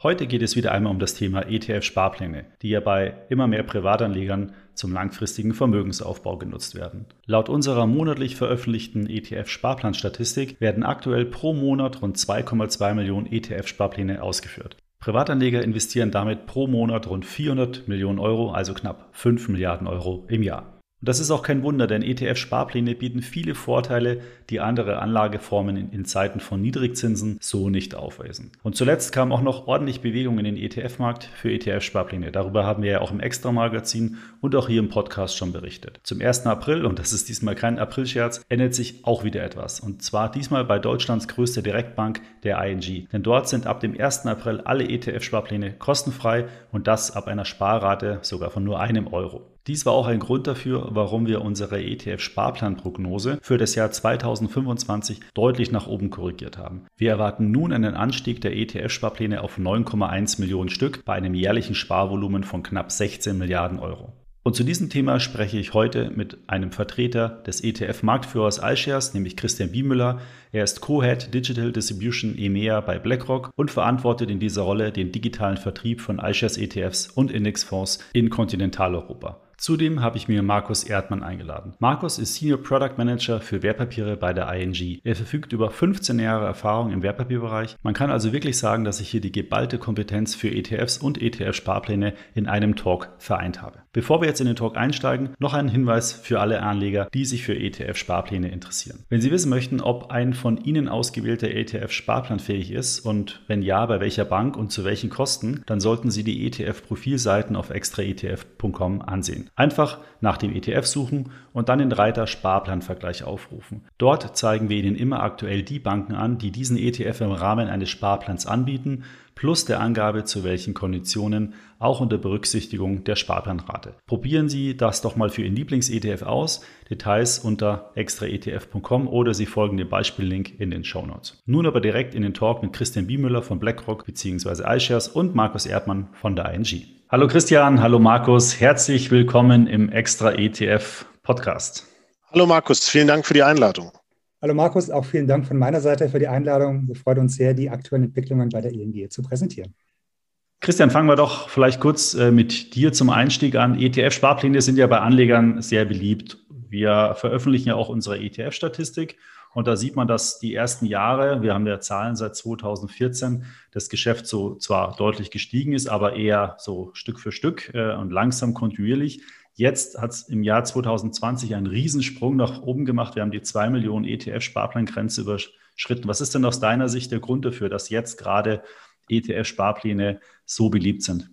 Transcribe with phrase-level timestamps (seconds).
[0.00, 4.52] Heute geht es wieder einmal um das Thema ETF-Sparpläne, die ja bei immer mehr Privatanlegern
[4.74, 7.06] zum langfristigen Vermögensaufbau genutzt werden.
[7.26, 14.76] Laut unserer monatlich veröffentlichten ETF-Sparplanstatistik werden aktuell pro Monat rund 2,2 Millionen ETF-Sparpläne ausgeführt.
[15.00, 20.44] Privatanleger investieren damit pro Monat rund 400 Millionen Euro, also knapp 5 Milliarden Euro im
[20.44, 20.77] Jahr.
[21.00, 24.20] Und das ist auch kein Wunder, denn ETF-Sparpläne bieten viele Vorteile,
[24.50, 28.50] die andere Anlageformen in, in, Zeiten von Niedrigzinsen so nicht aufweisen.
[28.64, 32.32] Und zuletzt kam auch noch ordentlich Bewegung in den ETF-Markt für ETF-Sparpläne.
[32.32, 36.00] Darüber haben wir ja auch im Extra-Magazin und auch hier im Podcast schon berichtet.
[36.02, 36.46] Zum 1.
[36.46, 39.78] April, und das ist diesmal kein Aprilscherz, ändert sich auch wieder etwas.
[39.78, 43.06] Und zwar diesmal bei Deutschlands größter Direktbank, der ING.
[43.12, 44.26] Denn dort sind ab dem 1.
[44.26, 49.57] April alle ETF-Sparpläne kostenfrei und das ab einer Sparrate sogar von nur einem Euro.
[49.68, 55.72] Dies war auch ein Grund dafür, warum wir unsere ETF-Sparplanprognose für das Jahr 2025 deutlich
[55.72, 56.86] nach oben korrigiert haben.
[56.96, 62.44] Wir erwarten nun einen Anstieg der ETF-Sparpläne auf 9,1 Millionen Stück bei einem jährlichen Sparvolumen
[62.44, 64.14] von knapp 16 Milliarden Euro.
[64.42, 69.72] Und zu diesem Thema spreche ich heute mit einem Vertreter des ETF-Marktführers iShares, nämlich Christian
[69.72, 70.22] Biemüller.
[70.50, 75.58] Er ist Co-Head Digital Distribution EMEA bei BlackRock und verantwortet in dieser Rolle den digitalen
[75.58, 79.42] Vertrieb von iShares ETFs und Indexfonds in Kontinentaleuropa.
[79.58, 81.74] Zudem habe ich mir Markus Erdmann eingeladen.
[81.80, 85.00] Markus ist Senior Product Manager für Wertpapiere bei der ING.
[85.02, 87.74] Er verfügt über 15 Jahre Erfahrung im Wertpapierbereich.
[87.82, 92.14] Man kann also wirklich sagen, dass ich hier die geballte Kompetenz für ETFs und ETF-Sparpläne
[92.36, 93.82] in einem Talk vereint habe.
[93.98, 97.42] Bevor wir jetzt in den Talk einsteigen, noch ein Hinweis für alle Anleger, die sich
[97.42, 99.00] für ETF-Sparpläne interessieren.
[99.08, 103.84] Wenn Sie wissen möchten, ob ein von Ihnen ausgewählter ETF sparplanfähig ist und wenn ja,
[103.86, 109.50] bei welcher Bank und zu welchen Kosten, dann sollten Sie die ETF-Profilseiten auf extraetf.com ansehen.
[109.56, 113.82] Einfach nach dem ETF suchen und dann den Reiter Sparplanvergleich aufrufen.
[113.98, 117.90] Dort zeigen wir Ihnen immer aktuell die Banken an, die diesen ETF im Rahmen eines
[117.90, 119.02] Sparplans anbieten,
[119.38, 123.94] plus der Angabe zu welchen Konditionen, auch unter Berücksichtigung der Sparplanrate.
[124.08, 126.62] Probieren Sie das doch mal für Ihren Lieblings-ETF aus.
[126.90, 131.40] Details unter extraetf.com oder Sie folgen dem Beispiellink in den Show Notes.
[131.46, 134.64] Nun aber direkt in den Talk mit Christian Biemüller von BlackRock bzw.
[134.76, 136.66] iShares und Markus Erdmann von der ING.
[137.08, 141.86] Hallo Christian, hallo Markus, herzlich willkommen im Extra ETF Podcast.
[142.32, 143.92] Hallo Markus, vielen Dank für die Einladung.
[144.40, 146.86] Hallo Markus, auch vielen Dank von meiner Seite für die Einladung.
[146.86, 149.74] Wir freuen uns sehr, die aktuellen Entwicklungen bei der ING zu präsentieren.
[150.60, 153.76] Christian, fangen wir doch vielleicht kurz äh, mit dir zum Einstieg an.
[153.80, 156.38] ETF-Sparpläne sind ja bei Anlegern sehr beliebt.
[156.68, 159.16] Wir veröffentlichen ja auch unsere ETF-Statistik
[159.54, 163.88] und da sieht man, dass die ersten Jahre, wir haben ja Zahlen seit 2014, das
[163.88, 168.54] Geschäft so zwar deutlich gestiegen ist, aber eher so Stück für Stück äh, und langsam
[168.54, 169.22] kontinuierlich.
[169.58, 173.16] Jetzt hat es im Jahr 2020 einen Riesensprung nach oben gemacht.
[173.16, 176.06] Wir haben die 2 Millionen ETF-Sparplangrenze überschritten.
[176.06, 178.62] Was ist denn aus deiner Sicht der Grund dafür, dass jetzt gerade
[179.08, 181.28] ETF-Sparpläne so beliebt sind?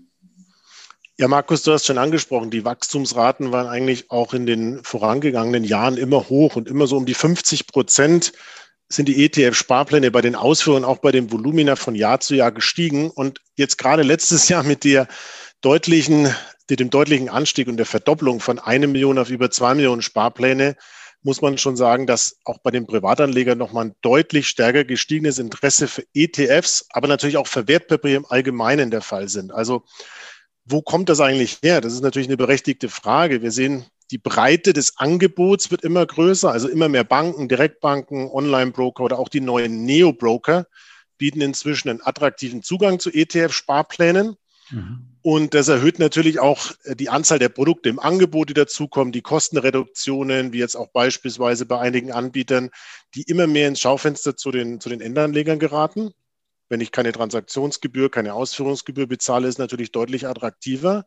[1.19, 5.96] Ja, Markus, du hast schon angesprochen, die Wachstumsraten waren eigentlich auch in den vorangegangenen Jahren
[5.96, 8.34] immer hoch und immer so um die 50 Prozent
[8.90, 13.12] sind die ETF-Sparpläne bei den Ausführungen, auch bei den Volumina von Jahr zu Jahr gestiegen.
[13.12, 15.08] Und jetzt gerade letztes Jahr mit der
[15.62, 16.34] deutlichen,
[16.70, 20.76] mit dem deutlichen Anstieg und der Verdopplung von einer Million auf über zwei Millionen Sparpläne
[21.22, 25.88] muss man schon sagen, dass auch bei den Privatanlegern nochmal ein deutlich stärker gestiegenes Interesse
[25.88, 29.52] für ETFs, aber natürlich auch für Wertpapiere im Allgemeinen der Fall sind.
[29.52, 29.84] Also
[30.66, 31.81] wo kommt das eigentlich her?
[31.81, 33.42] Das ist natürlich eine berechtigte Frage.
[33.42, 39.03] Wir sehen, die Breite des Angebots wird immer größer, also immer mehr Banken, Direktbanken, Online-Broker
[39.03, 40.68] oder auch die neuen Neo-Broker
[41.18, 44.35] bieten inzwischen einen attraktiven Zugang zu ETF-Sparplänen.
[44.72, 45.16] Mhm.
[45.22, 49.22] Und das erhöht natürlich auch äh, die Anzahl der Produkte im Angebot, die dazukommen, die
[49.22, 52.70] Kostenreduktionen, wie jetzt auch beispielsweise bei einigen Anbietern,
[53.16, 56.12] die immer mehr ins Schaufenster zu den, zu den Endanlegern geraten.
[56.70, 61.06] Wenn ich keine Transaktionsgebühr, keine Ausführungsgebühr bezahle, ist natürlich deutlich attraktiver.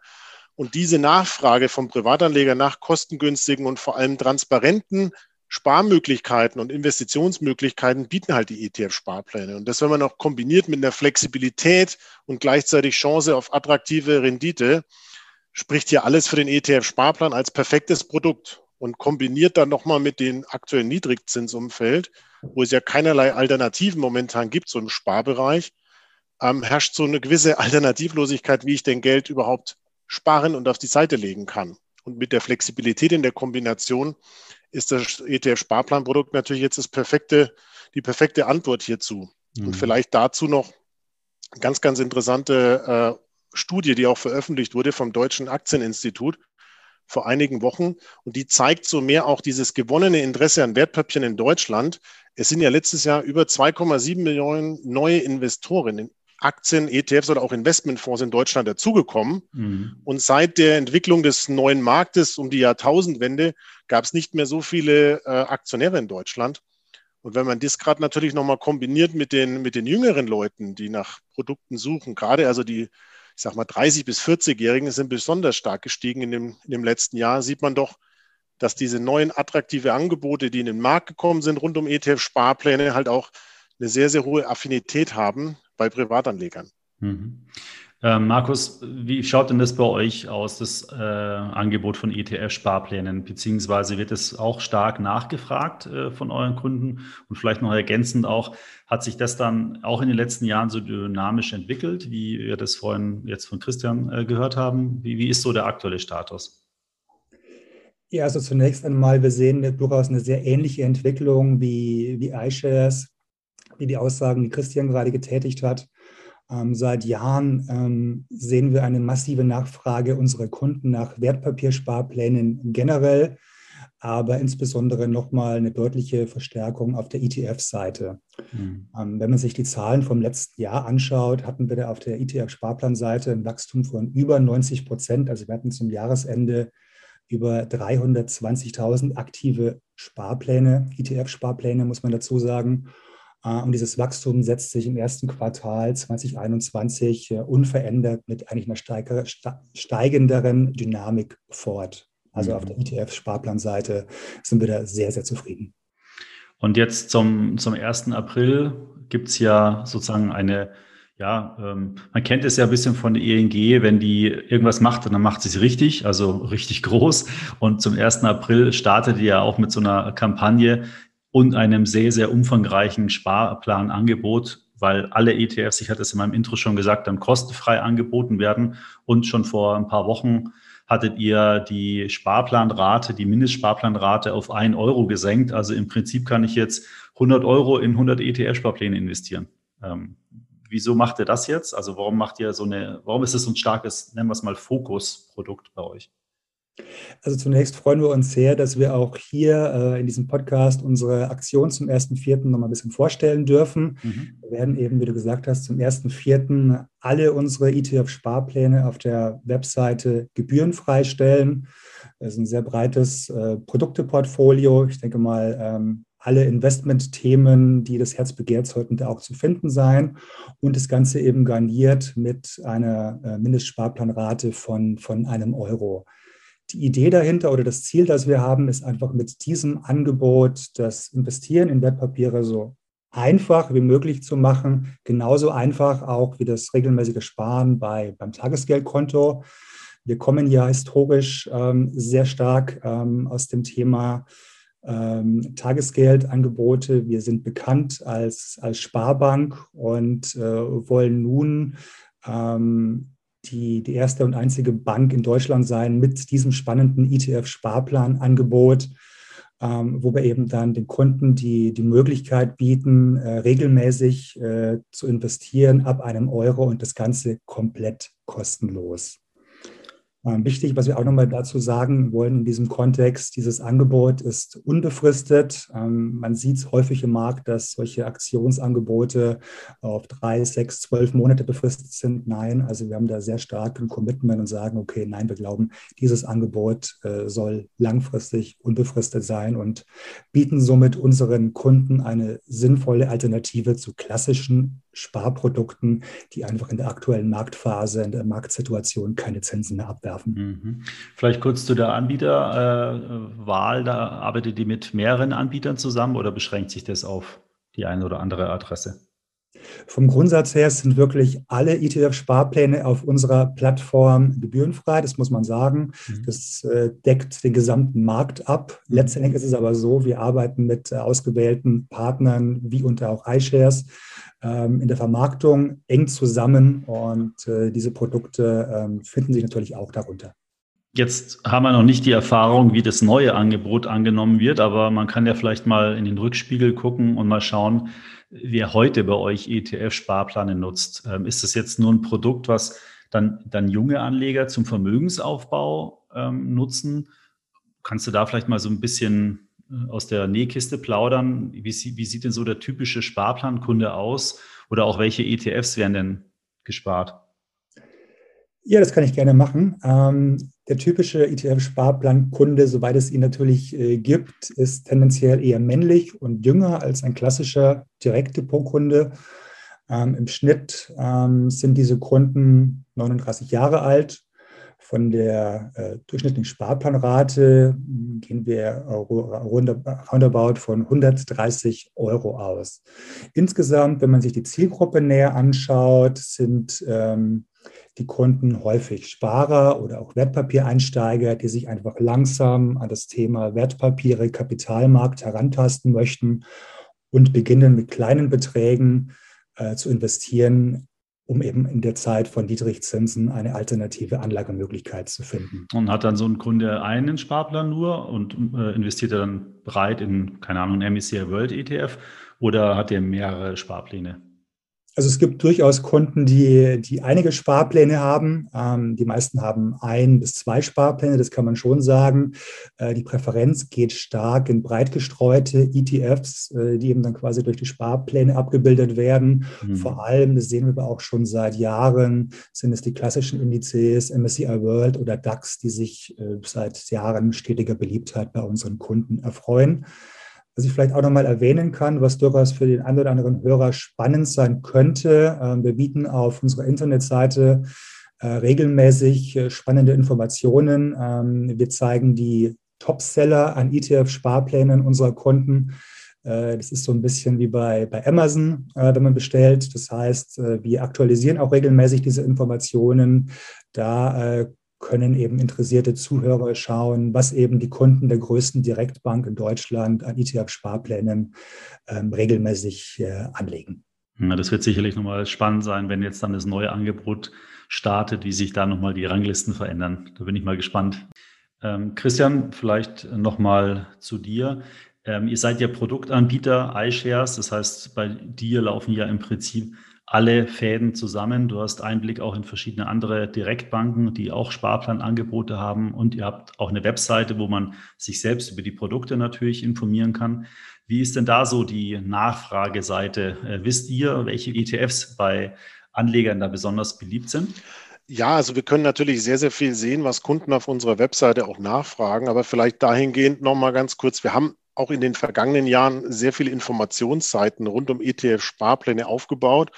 [0.55, 5.13] Und diese Nachfrage vom Privatanleger nach kostengünstigen und vor allem transparenten
[5.49, 9.57] Sparmöglichkeiten und Investitionsmöglichkeiten bieten halt die ETF-Sparpläne.
[9.57, 14.85] Und das, wenn man noch kombiniert mit einer Flexibilität und gleichzeitig Chance auf attraktive Rendite,
[15.53, 20.45] spricht hier alles für den ETF-Sparplan als perfektes Produkt und kombiniert dann nochmal mit dem
[20.49, 22.11] aktuellen Niedrigzinsumfeld,
[22.43, 25.73] wo es ja keinerlei Alternativen momentan gibt, so im Sparbereich,
[26.41, 30.87] ähm, herrscht so eine gewisse Alternativlosigkeit, wie ich denn Geld überhaupt sparen und auf die
[30.87, 31.77] Seite legen kann.
[32.05, 34.15] Und mit der Flexibilität in der Kombination
[34.71, 37.55] ist das ETF-Sparplanprodukt natürlich jetzt das perfekte,
[37.95, 39.31] die perfekte Antwort hierzu.
[39.57, 39.69] Mhm.
[39.69, 40.73] Und vielleicht dazu noch
[41.61, 43.25] ganz, ganz interessante äh,
[43.55, 46.39] Studie, die auch veröffentlicht wurde vom Deutschen Aktieninstitut
[47.07, 47.97] vor einigen Wochen.
[48.25, 52.01] Und die zeigt so mehr auch dieses gewonnene Interesse an Wertpapieren in Deutschland.
[52.35, 57.53] Es sind ja letztes Jahr über 2,7 Millionen neue Investoren in Aktien, ETFs oder auch
[57.53, 59.43] Investmentfonds in Deutschland dazugekommen.
[59.53, 60.01] Mhm.
[60.05, 63.55] Und seit der Entwicklung des neuen Marktes um die Jahrtausendwende
[63.89, 66.63] gab es nicht mehr so viele äh, Aktionäre in Deutschland.
[67.23, 70.89] Und wenn man das gerade natürlich nochmal kombiniert mit den, mit den jüngeren Leuten, die
[70.89, 72.89] nach Produkten suchen, gerade also die
[73.39, 77.17] ich sag mal, 30- bis 40-Jährigen sind besonders stark gestiegen in dem, in dem letzten
[77.17, 77.97] Jahr, sieht man doch,
[78.59, 83.09] dass diese neuen attraktive Angebote, die in den Markt gekommen sind, rund um ETF-Sparpläne, halt
[83.09, 83.31] auch
[83.79, 86.69] eine sehr, sehr hohe Affinität haben bei Privatanlegern.
[87.01, 87.47] Mhm.
[88.01, 93.25] Äh, Markus, wie schaut denn das bei euch aus, das äh, Angebot von ETF-Sparplänen?
[93.25, 97.01] Beziehungsweise wird es auch stark nachgefragt äh, von euren Kunden?
[97.29, 98.55] Und vielleicht noch ergänzend auch,
[98.87, 102.77] hat sich das dann auch in den letzten Jahren so dynamisch entwickelt, wie wir das
[102.77, 105.03] vorhin jetzt von Christian äh, gehört haben?
[105.03, 106.65] Wie, wie ist so der aktuelle Status?
[108.11, 113.09] Ja, also zunächst einmal, wir sehen durchaus eine sehr ähnliche Entwicklung wie, wie iShares,
[113.81, 115.89] wie die Aussagen, die Christian gerade getätigt hat.
[116.51, 123.37] Ähm, seit Jahren ähm, sehen wir eine massive Nachfrage unserer Kunden nach Wertpapiersparplänen generell,
[124.01, 128.21] aber insbesondere nochmal eine deutliche Verstärkung auf der ETF-Seite.
[128.53, 128.89] Mhm.
[128.99, 132.19] Ähm, wenn man sich die Zahlen vom letzten Jahr anschaut, hatten wir da auf der
[132.19, 135.29] ETF-Sparplanseite ein Wachstum von über 90 Prozent.
[135.29, 136.71] Also wir hatten zum Jahresende
[137.29, 142.87] über 320.000 aktive Sparpläne, ETF-Sparpläne, muss man dazu sagen.
[143.45, 149.25] Äh, und dieses Wachstum setzt sich im ersten Quartal 2021 äh, unverändert mit eigentlich einer
[149.75, 152.09] steigenderen Dynamik fort.
[152.33, 152.83] Also auf der mhm.
[152.83, 154.07] ETF-Sparplanseite
[154.43, 155.75] sind wir da sehr, sehr zufrieden.
[156.59, 158.13] Und jetzt zum, zum 1.
[158.13, 158.75] April
[159.09, 160.71] gibt es ja sozusagen eine,
[161.19, 165.07] ja, ähm, man kennt es ja ein bisschen von der ING, wenn die irgendwas macht,
[165.07, 167.27] dann macht sie es richtig, also richtig groß.
[167.61, 168.25] Und zum 1.
[168.25, 170.85] April startet die ja auch mit so einer Kampagne,
[171.31, 176.57] und einem sehr, sehr umfangreichen Sparplanangebot, weil alle ETFs, ich hatte es in meinem Intro
[176.57, 178.77] schon gesagt, dann kostenfrei angeboten werden.
[179.05, 180.53] Und schon vor ein paar Wochen
[180.87, 185.53] hattet ihr die Sparplanrate, die Mindestsparplanrate auf 1 Euro gesenkt.
[185.53, 189.49] Also im Prinzip kann ich jetzt 100 Euro in 100 ETF-Sparpläne investieren.
[189.83, 190.17] Ähm,
[190.71, 191.75] wieso macht ihr das jetzt?
[191.75, 194.43] Also warum macht ihr so eine, warum ist es so ein starkes, nennen wir es
[194.43, 196.11] mal, Fokusprodukt bei euch?
[197.23, 201.31] Also zunächst freuen wir uns sehr, dass wir auch hier äh, in diesem Podcast unsere
[201.31, 202.47] Aktion zum 1.4.
[202.47, 203.99] noch mal ein bisschen vorstellen dürfen.
[204.03, 204.39] Mhm.
[204.41, 206.87] Wir werden eben, wie du gesagt hast, zum 1.4.
[207.01, 211.67] alle unsere ETF-Sparpläne auf der Webseite gebührenfrei stellen.
[212.19, 214.87] Das ist ein sehr breites äh, Produkteportfolio.
[214.87, 219.71] Ich denke mal, ähm, alle Investmentthemen, die das Herz begehrt, sollten da auch zu finden
[219.71, 220.19] sein.
[220.61, 226.07] Und das Ganze eben garniert mit einer äh, Mindestsparplanrate von, von einem Euro
[226.71, 231.09] die Idee dahinter oder das Ziel, das wir haben, ist einfach mit diesem Angebot das
[231.09, 232.77] Investieren in Wertpapiere so
[233.11, 234.97] einfach wie möglich zu machen.
[235.05, 239.45] Genauso einfach auch wie das regelmäßige Sparen bei, beim Tagesgeldkonto.
[240.05, 244.27] Wir kommen ja historisch ähm, sehr stark ähm, aus dem Thema
[244.85, 247.09] ähm, Tagesgeldangebote.
[247.09, 251.77] Wir sind bekannt als, als Sparbank und äh, wollen nun
[252.27, 253.11] ähm,
[253.47, 258.89] die, die erste und einzige Bank in Deutschland sein mit diesem spannenden ETF-Sparplanangebot,
[259.61, 265.07] ähm, wo wir eben dann den Kunden die, die Möglichkeit bieten, äh, regelmäßig äh, zu
[265.07, 269.19] investieren ab einem Euro und das Ganze komplett kostenlos.
[270.27, 274.57] Ähm, wichtig, was wir auch nochmal dazu sagen wollen in diesem Kontext, dieses Angebot ist
[274.57, 275.69] unbefristet.
[275.73, 279.39] Ähm, man sieht es häufig im Markt, dass solche Aktionsangebote
[279.81, 282.27] auf drei, sechs, zwölf Monate befristet sind.
[282.27, 285.71] Nein, also wir haben da sehr stark ein Commitment und sagen, okay, nein, wir glauben,
[286.01, 289.87] dieses Angebot äh, soll langfristig unbefristet sein und
[290.33, 297.31] bieten somit unseren Kunden eine sinnvolle Alternative zu klassischen Sparprodukten, die einfach in der aktuellen
[297.31, 300.08] Marktphase, in der Marktsituation keine Zinsen mehr abwerfen.
[300.25, 300.83] Mhm.
[301.15, 303.85] Vielleicht kurz zu der Anbieterwahl.
[303.85, 307.41] Da arbeitet ihr mit mehreren Anbietern zusammen oder beschränkt sich das auf
[307.77, 309.08] die eine oder andere Adresse?
[309.87, 315.93] Vom Grundsatz her sind wirklich alle ETF-Sparpläne auf unserer Plattform gebührenfrei, das muss man sagen.
[316.09, 316.23] Mhm.
[316.27, 318.81] Das äh, deckt den gesamten Markt ab.
[318.89, 318.97] Mhm.
[318.97, 323.87] Letztendlich ist es aber so, wir arbeiten mit äh, ausgewählten Partnern wie unter auch iShares
[324.43, 329.91] ähm, in der Vermarktung eng zusammen und äh, diese Produkte ähm, finden sich natürlich auch
[329.91, 330.35] darunter.
[330.95, 335.07] Jetzt haben wir noch nicht die Erfahrung, wie das neue Angebot angenommen wird, aber man
[335.07, 337.91] kann ja vielleicht mal in den Rückspiegel gucken und mal schauen,
[338.31, 341.07] wer heute bei euch ETF-Sparpläne nutzt.
[341.11, 342.81] Ähm, ist das jetzt nur ein Produkt, was
[343.11, 347.09] dann, dann junge Anleger zum Vermögensaufbau ähm, nutzen?
[347.83, 351.53] Kannst du da vielleicht mal so ein bisschen äh, aus der Nähkiste plaudern?
[351.53, 354.41] Wie, wie sieht denn so der typische Sparplankunde aus?
[354.71, 356.25] Oder auch welche ETFs werden denn
[356.65, 357.15] gespart?
[358.65, 359.81] Ja, das kann ich gerne machen.
[359.83, 366.45] Ähm, der typische ETF-Sparplankunde, soweit es ihn natürlich äh, gibt, ist tendenziell eher männlich und
[366.45, 369.13] jünger als ein klassischer Direktdepotkunde.
[369.89, 374.21] Ähm, Im Schnitt ähm, sind diese Kunden 39 Jahre alt.
[374.81, 382.83] Von der äh, durchschnittlichen Sparplanrate hm, gehen wir roundabout von 130 Euro aus.
[383.35, 387.47] Insgesamt, wenn man sich die Zielgruppe näher anschaut, sind ähm,
[387.99, 394.31] die Kunden häufig Sparer oder auch Wertpapiereinsteiger, die sich einfach langsam an das Thema Wertpapiere,
[394.31, 396.45] Kapitalmarkt herantasten möchten
[397.11, 399.13] und beginnen mit kleinen Beträgen
[399.57, 400.89] äh, zu investieren,
[401.27, 405.67] um eben in der Zeit von Niedrigzinsen eine alternative Anlagemöglichkeit zu finden.
[405.75, 410.01] Und hat dann so ein Kunde einen Sparplan nur und äh, investiert er dann breit
[410.01, 411.99] in, keine Ahnung, MSCI World ETF
[412.39, 414.23] oder hat er mehrere Sparpläne?
[414.99, 418.49] Also es gibt durchaus Kunden, die, die einige Sparpläne haben.
[418.53, 422.33] Ähm, die meisten haben ein bis zwei Sparpläne, das kann man schon sagen.
[422.79, 427.57] Äh, die Präferenz geht stark in breit gestreute ETFs, äh, die eben dann quasi durch
[427.57, 429.47] die Sparpläne abgebildet werden.
[429.65, 429.77] Mhm.
[429.77, 434.11] Vor allem, das sehen wir aber auch schon seit Jahren, sind es die klassischen Indizes,
[434.11, 439.87] MSCI World oder DAX, die sich äh, seit Jahren stetiger Beliebtheit bei unseren Kunden erfreuen.
[440.59, 443.73] Was ich vielleicht auch nochmal erwähnen kann, was durchaus für den einen oder anderen Hörer
[443.73, 445.39] spannend sein könnte.
[445.41, 447.63] Ähm, wir bieten auf unserer Internetseite
[448.19, 450.97] äh, regelmäßig äh, spannende Informationen.
[451.01, 455.75] Ähm, wir zeigen die Topseller an ETF-Sparplänen unserer Kunden.
[456.25, 459.73] Äh, das ist so ein bisschen wie bei, bei Amazon, wenn man bestellt.
[459.77, 463.31] Das heißt, wir aktualisieren auch regelmäßig diese Informationen.
[463.73, 464.49] Da
[464.79, 470.17] können eben interessierte Zuhörer schauen, was eben die Kunden der größten Direktbank in Deutschland an
[470.17, 471.35] ETF-Sparplänen
[471.89, 473.85] ähm, regelmäßig äh, anlegen.
[474.19, 477.31] Ja, das wird sicherlich nochmal spannend sein, wenn jetzt dann das neue Angebot
[477.69, 480.11] startet, wie sich da nochmal die Ranglisten verändern.
[480.19, 481.07] Da bin ich mal gespannt.
[481.63, 484.63] Ähm, Christian, vielleicht nochmal zu dir.
[485.05, 489.75] Ähm, ihr seid ja Produktanbieter iShares, das heißt, bei dir laufen ja im Prinzip
[490.11, 491.49] alle Fäden zusammen.
[491.49, 495.93] Du hast Einblick auch in verschiedene andere Direktbanken, die auch Sparplanangebote haben.
[495.93, 500.15] Und ihr habt auch eine Webseite, wo man sich selbst über die Produkte natürlich informieren
[500.15, 500.47] kann.
[500.87, 503.37] Wie ist denn da so die Nachfrageseite?
[503.47, 505.55] Äh, wisst ihr, welche ETFs bei
[505.93, 507.55] Anlegern da besonders beliebt sind?
[508.11, 511.59] Ja, also wir können natürlich sehr, sehr viel sehen, was Kunden auf unserer Webseite auch
[511.59, 512.29] nachfragen.
[512.29, 514.25] Aber vielleicht dahingehend nochmal ganz kurz.
[514.25, 519.73] Wir haben auch in den vergangenen Jahren sehr viele Informationsseiten rund um ETF-Sparpläne aufgebaut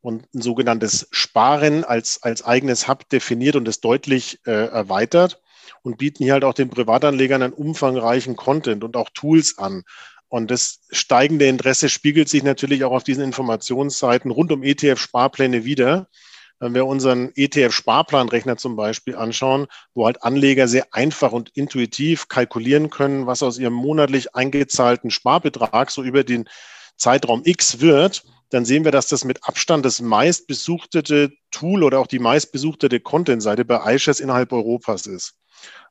[0.00, 5.40] und ein sogenanntes Sparen als, als eigenes Hub definiert und es deutlich äh, erweitert
[5.82, 9.84] und bieten hier halt auch den Privatanlegern einen umfangreichen Content und auch Tools an.
[10.28, 16.08] Und das steigende Interesse spiegelt sich natürlich auch auf diesen Informationsseiten rund um ETF-Sparpläne wieder.
[16.58, 22.88] Wenn wir unseren ETF-Sparplanrechner zum Beispiel anschauen, wo halt Anleger sehr einfach und intuitiv kalkulieren
[22.88, 26.48] können, was aus ihrem monatlich eingezahlten Sparbetrag so über den
[26.96, 32.06] Zeitraum X wird, dann sehen wir, dass das mit Abstand das meistbesuchtete Tool oder auch
[32.06, 35.34] die meistbesuchtete Content-Seite bei iShares innerhalb Europas ist.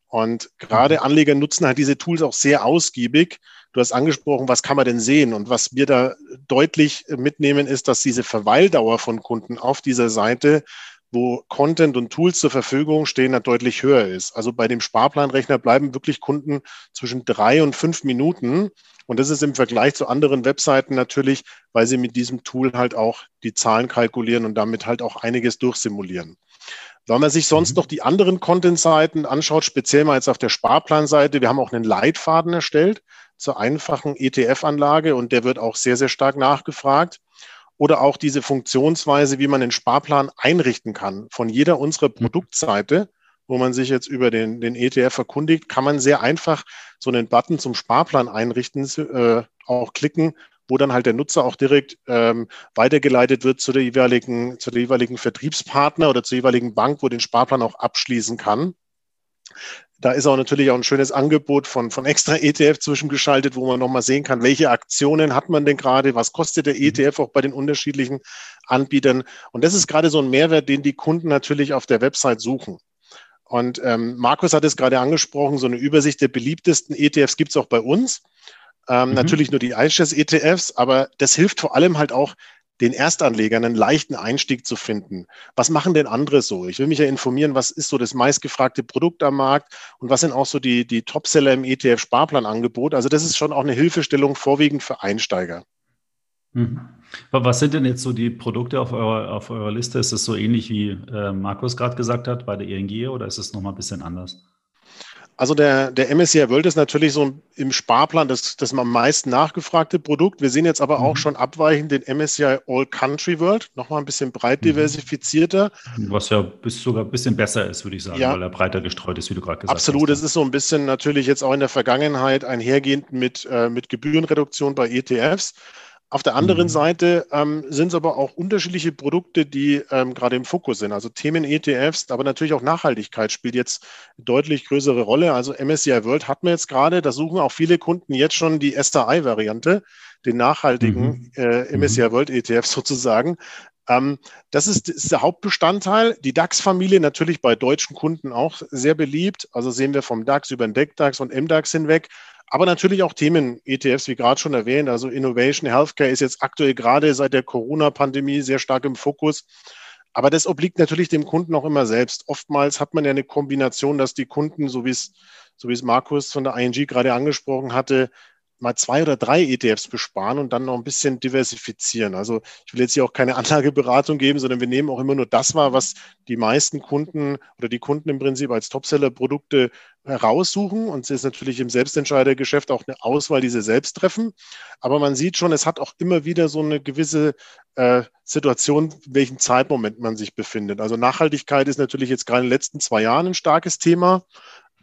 [0.07, 3.39] Und gerade Anleger nutzen halt diese Tools auch sehr ausgiebig,
[3.75, 5.33] Du hast angesprochen, was kann man denn sehen?
[5.33, 6.15] Und was wir da
[6.47, 10.63] deutlich mitnehmen, ist, dass diese Verweildauer von Kunden auf dieser Seite,
[11.11, 14.31] wo Content und Tools zur Verfügung stehen, da deutlich höher ist.
[14.31, 16.61] Also bei dem Sparplanrechner bleiben wirklich Kunden
[16.93, 18.69] zwischen drei und fünf Minuten.
[19.07, 22.95] Und das ist im Vergleich zu anderen Webseiten natürlich, weil sie mit diesem Tool halt
[22.95, 26.37] auch die Zahlen kalkulieren und damit halt auch einiges durchsimulieren.
[27.07, 27.75] Wenn man sich sonst mhm.
[27.75, 31.83] noch die anderen Content-Seiten anschaut, speziell mal jetzt auf der Sparplanseite, wir haben auch einen
[31.83, 33.01] Leitfaden erstellt
[33.37, 37.19] zur einfachen ETF-Anlage und der wird auch sehr, sehr stark nachgefragt.
[37.77, 41.27] Oder auch diese Funktionsweise, wie man den Sparplan einrichten kann.
[41.31, 42.13] Von jeder unserer mhm.
[42.13, 43.09] Produktseite,
[43.47, 46.63] wo man sich jetzt über den, den ETF erkundigt, kann man sehr einfach
[46.99, 50.35] so einen Button zum Sparplan einrichten, äh, auch klicken,
[50.67, 54.81] wo dann halt der Nutzer auch direkt ähm, weitergeleitet wird zu der jeweiligen, zu der
[54.81, 58.73] jeweiligen Vertriebspartner oder zur jeweiligen Bank, wo den Sparplan auch abschließen kann.
[60.05, 63.79] Da ist auch natürlich auch ein schönes Angebot von, von extra ETF zwischengeschaltet, wo man
[63.79, 66.83] nochmal sehen kann, welche Aktionen hat man denn gerade, was kostet der mhm.
[66.83, 68.19] ETF auch bei den unterschiedlichen
[68.67, 69.23] Anbietern.
[69.51, 72.77] Und das ist gerade so ein Mehrwert, den die Kunden natürlich auf der Website suchen.
[73.45, 77.57] Und ähm, Markus hat es gerade angesprochen, so eine Übersicht der beliebtesten ETFs gibt es
[77.57, 78.21] auch bei uns.
[78.87, 79.15] Ähm, mhm.
[79.15, 82.35] Natürlich nur die iShares-ETFs, aber das hilft vor allem halt auch
[82.81, 85.27] den Erstanlegern einen leichten Einstieg zu finden.
[85.55, 86.67] Was machen denn andere so?
[86.67, 90.21] Ich will mich ja informieren, was ist so das meistgefragte Produkt am Markt und was
[90.21, 92.93] sind auch so die, die Topseller im ETF-Sparplanangebot?
[92.93, 95.63] Also das ist schon auch eine Hilfestellung vorwiegend für Einsteiger.
[96.53, 96.79] Mhm.
[97.31, 99.99] Was sind denn jetzt so die Produkte auf eurer, auf eurer Liste?
[99.99, 103.37] Ist es so ähnlich wie äh, Markus gerade gesagt hat bei der ING oder ist
[103.37, 104.43] es nochmal ein bisschen anders?
[105.37, 109.99] Also der, der MSCI World ist natürlich so im Sparplan das, das am meisten nachgefragte
[109.99, 110.41] Produkt.
[110.41, 111.17] Wir sehen jetzt aber auch mhm.
[111.17, 114.67] schon abweichend den MSCI All Country World, nochmal ein bisschen breit mhm.
[114.67, 115.71] diversifizierter.
[115.97, 118.31] Was ja bis sogar ein bisschen besser ist, würde ich sagen, ja.
[118.31, 120.03] weil er breiter gestreut ist, wie du gerade gesagt Absolut, hast.
[120.03, 123.69] Absolut, es ist so ein bisschen natürlich jetzt auch in der Vergangenheit einhergehend mit, äh,
[123.69, 125.53] mit Gebührenreduktion bei ETFs.
[126.11, 126.69] Auf der anderen mhm.
[126.69, 130.91] Seite ähm, sind es aber auch unterschiedliche Produkte, die ähm, gerade im Fokus sind.
[130.91, 133.85] Also Themen-ETFs, aber natürlich auch Nachhaltigkeit spielt jetzt
[134.17, 135.33] eine deutlich größere Rolle.
[135.33, 138.75] Also MSCI World hatten wir jetzt gerade, da suchen auch viele Kunden jetzt schon die
[138.79, 139.83] SRI-Variante,
[140.25, 141.43] den nachhaltigen mhm.
[141.43, 142.11] äh, MSCI mhm.
[142.11, 143.37] World ETF sozusagen.
[143.87, 144.19] Ähm,
[144.51, 146.17] das ist, ist, der Hauptbestandteil.
[146.23, 149.47] Die DAX-Familie natürlich bei deutschen Kunden auch sehr beliebt.
[149.51, 152.09] Also sehen wir vom DAX über den DEC-DAX und MDAX hinweg.
[152.47, 154.87] Aber natürlich auch Themen-ETFs, wie gerade schon erwähnt.
[154.89, 159.45] Also Innovation Healthcare ist jetzt aktuell gerade seit der Corona-Pandemie sehr stark im Fokus.
[160.13, 162.23] Aber das obliegt natürlich dem Kunden auch immer selbst.
[162.27, 165.11] Oftmals hat man ja eine Kombination, dass die Kunden, so wie es,
[165.57, 168.09] so wie es Markus von der ING gerade angesprochen hatte,
[168.59, 172.15] mal zwei oder drei ETFs besparen und dann noch ein bisschen diversifizieren.
[172.15, 175.25] Also ich will jetzt hier auch keine Anlageberatung geben, sondern wir nehmen auch immer nur
[175.25, 175.93] das wahr, was
[176.27, 179.71] die meisten Kunden oder die Kunden im Prinzip als Topseller-Produkte
[180.05, 180.87] heraussuchen.
[180.87, 184.33] Und es ist natürlich im Selbstentscheidergeschäft auch eine Auswahl, die sie selbst treffen.
[184.79, 187.35] Aber man sieht schon, es hat auch immer wieder so eine gewisse
[187.75, 190.81] äh, Situation, in welchem Zeitmoment man sich befindet.
[190.81, 194.23] Also Nachhaltigkeit ist natürlich jetzt gerade in den letzten zwei Jahren ein starkes Thema